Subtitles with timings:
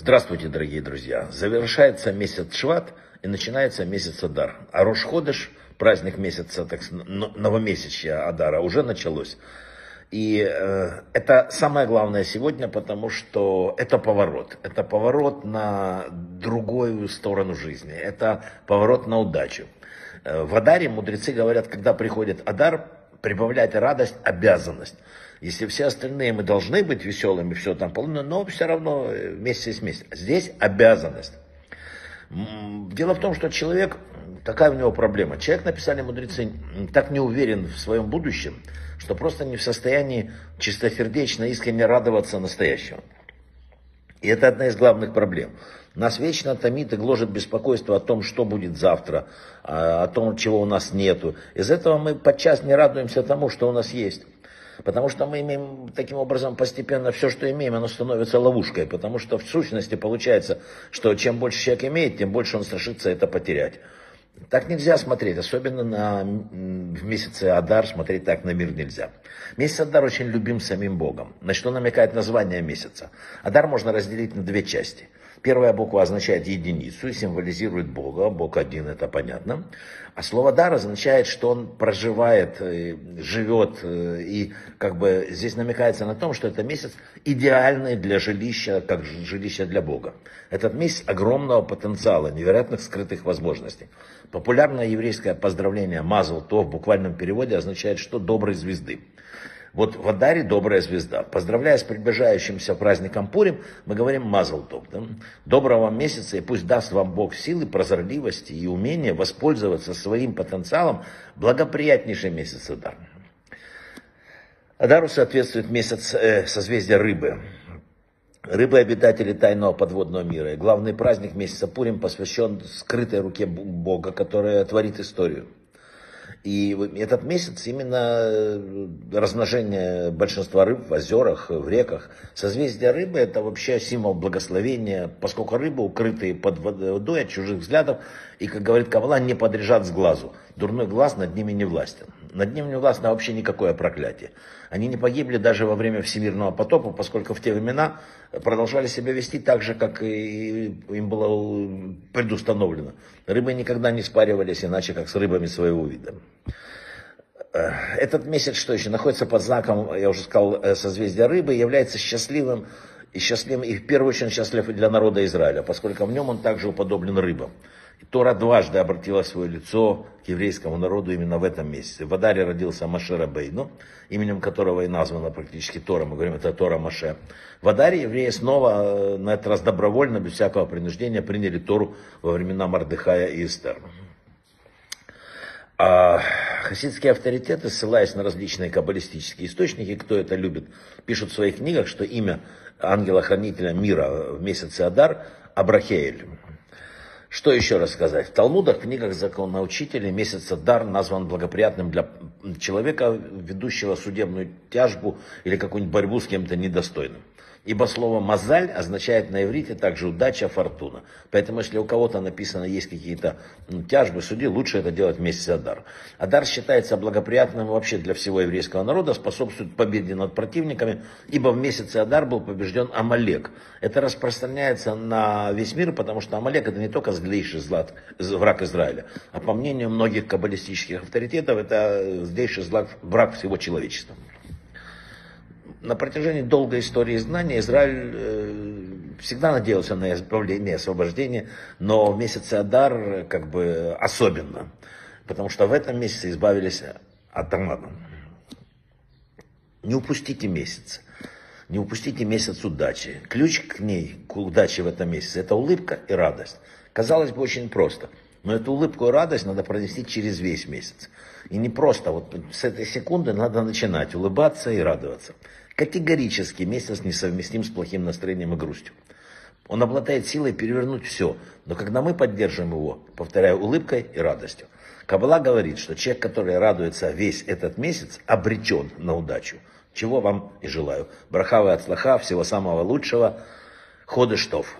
[0.00, 1.26] Здравствуйте, дорогие друзья.
[1.32, 4.54] Завершается месяц Шват и начинается месяц Адар.
[4.70, 9.36] А Рош-Ходыш, праздник месяца, так, новомесячья Адара, уже началось.
[10.12, 14.56] И э, это самое главное сегодня, потому что это поворот.
[14.62, 17.92] Это поворот на другую сторону жизни.
[17.92, 19.66] Это поворот на удачу.
[20.22, 22.86] Э, в Адаре мудрецы говорят, когда приходит Адар,
[23.20, 24.96] прибавлять радость– обязанность.
[25.40, 29.72] Если все остальные мы должны быть веселыми, все там полно, но все равно э, вместе
[29.72, 30.04] с месяц.
[30.12, 31.34] Здесь обязанность.
[32.30, 33.96] Дело в том, что человек,
[34.44, 35.38] такая у него проблема.
[35.38, 36.52] Человек, написали мудрецы,
[36.92, 38.62] так не уверен в своем будущем,
[38.98, 43.02] что просто не в состоянии чистосердечно, искренне радоваться настоящему.
[44.20, 45.52] И это одна из главных проблем.
[45.98, 49.26] Нас вечно томит и гложет беспокойство о том, что будет завтра,
[49.64, 51.34] о том, чего у нас нету.
[51.56, 54.22] Из этого мы подчас не радуемся тому, что у нас есть.
[54.84, 58.86] Потому что мы имеем таким образом постепенно все, что имеем, оно становится ловушкой.
[58.86, 60.60] Потому что в сущности получается,
[60.92, 63.80] что чем больше человек имеет, тем больше он страшится это потерять.
[64.50, 69.10] Так нельзя смотреть, особенно на, в месяце Адар смотреть так на мир нельзя.
[69.56, 71.34] Месяц Адар очень любим самим Богом.
[71.40, 73.10] На что намекает название месяца?
[73.42, 75.08] Адар можно разделить на две части–
[75.42, 78.28] Первая буква означает единицу символизирует Бога.
[78.30, 79.64] Бог один, это понятно.
[80.14, 83.78] А слово дар означает, что он проживает, э, живет.
[83.82, 86.92] Э, и как бы здесь намекается на том, что это месяц
[87.24, 90.14] идеальный для жилища, как жилище для Бога.
[90.50, 93.88] Этот месяц огромного потенциала, невероятных скрытых возможностей.
[94.32, 99.00] Популярное еврейское поздравление «Мазл То» в буквальном переводе означает, что «доброй звезды».
[99.78, 101.22] Вот в Адаре добрая звезда.
[101.22, 104.82] Поздравляя с приближающимся праздником Пурим, мы говорим Мазалтов.
[104.90, 105.04] Да?
[105.44, 111.04] Доброго вам месяца, и пусть даст вам Бог силы, прозорливости и умения воспользоваться своим потенциалом
[111.36, 112.96] благоприятнейший месяц Адар.
[114.78, 117.38] Адару соответствует месяц э, созвездия рыбы.
[118.42, 120.54] Рыбы– обитатели тайного подводного мира.
[120.54, 125.46] И главный праздник месяца Пурим посвящен скрытой руке Бога, которая творит историю.
[126.44, 132.10] И этот месяц именно э, размножение большинства рыб в озерах, в реках.
[132.34, 137.98] Созвездие рыбы это вообще символ благословения, поскольку рыбы, укрытые под водой от чужих взглядов,
[138.38, 140.32] и, как говорит Кавала, не подряжат с глазу.
[140.56, 142.06] Дурной глаз над ними не властен.
[142.38, 144.30] Над ними не властно вообще никакое проклятие.
[144.70, 148.00] Они не погибли даже во время всемирного потопа, поскольку в те времена
[148.30, 151.68] продолжали себя вести так же, как и им было
[152.12, 152.92] предустановлено.
[153.26, 156.14] Рыбы никогда не спаривались иначе, как с рыбами своего вида.
[157.52, 161.98] Э, этот месяц, что еще, находится под знаком, я уже сказал, э, созвездия рыбы, является
[161.98, 162.68] счастливым
[163.12, 166.68] и счастливым, и в первую очередь счастлив для народа Израиля, поскольку в нем он также
[166.68, 167.50] уподоблен рыбам.
[168.10, 172.06] Тора дважды обратила свое лицо к еврейскому народу именно в этом месяце.
[172.06, 173.70] В Адаре родился Машера Бейну,
[174.08, 176.04] именем которого и названа практически Тора.
[176.04, 177.16] Мы говорим, это Тора Маше.
[177.60, 182.32] В Адаре евреи снова, э, на этот раз добровольно, без всякого принуждения, приняли Тору во
[182.32, 183.80] времена Мардыхая и Эстер.
[185.76, 186.20] А
[186.64, 190.64] хасидские авторитеты, ссылаясь на различные каббалистические источники, кто это любит,
[191.04, 192.40] пишут в своих книгах, что имя
[192.80, 195.26] ангела-хранителя мира в месяце Адар–
[195.58, 196.24] Абрахеэль.
[197.28, 198.28] Что еще рассказать?
[198.28, 202.08] В Талмудах, в книгах законоучителей месяц Дар назван благоприятным для
[202.58, 207.22] человека, ведущего судебную тяжбу или какую-нибудь борьбу с кем-то недостойным.
[207.68, 211.02] Ибо слово «мазаль» означает на иврите также удача, фортуна.
[211.30, 213.36] Поэтому, если у кого-то написано, есть какие-то
[213.68, 215.84] ну, тяжбы, суди, лучше это делать вместе с Адар.
[216.16, 221.98] Адар считается благоприятным вообще для всего еврейского народа, способствует победе над противниками, ибо в месяце
[221.98, 223.50] Адар был побежден Амалек.
[223.82, 229.04] Это распространяется на весь мир, потому что Амалек это не только злейший злат, враг Израиля,
[229.32, 234.16] а по мнению многих каббалистических авторитетов, это злейший злат, враг всего человечества
[235.80, 238.78] на протяжении долгой истории знания Израиль э,
[239.20, 244.70] всегда надеялся на избавление, освобождение, но в месяце Адар как бы особенно,
[245.26, 246.82] потому что в этом месяце избавились
[247.32, 247.90] от Амана.
[249.82, 251.00] Не упустите месяц.
[251.68, 253.20] Не упустите месяц удачи.
[253.28, 256.56] Ключ к ней, к удаче в этом месяце, это улыбка и радость.
[256.92, 258.08] Казалось бы, очень просто.
[258.42, 261.10] Но эту улыбку и радость надо пронести через весь месяц.
[261.50, 265.34] И не просто, вот с этой секунды надо начинать улыбаться и радоваться.
[265.78, 268.92] Категорически месяц несовместим с плохим настроением и грустью.
[269.68, 271.36] Он обладает силой перевернуть все,
[271.66, 274.66] но когда мы поддерживаем его, повторяю, улыбкой и радостью.
[275.06, 279.58] Кабала говорит, что человек, который радуется весь этот месяц, обречен на удачу.
[279.94, 281.06] Чего вам и желаю.
[281.30, 283.38] Брахавы от слаха, всего самого лучшего.
[284.04, 284.74] Ходы штов.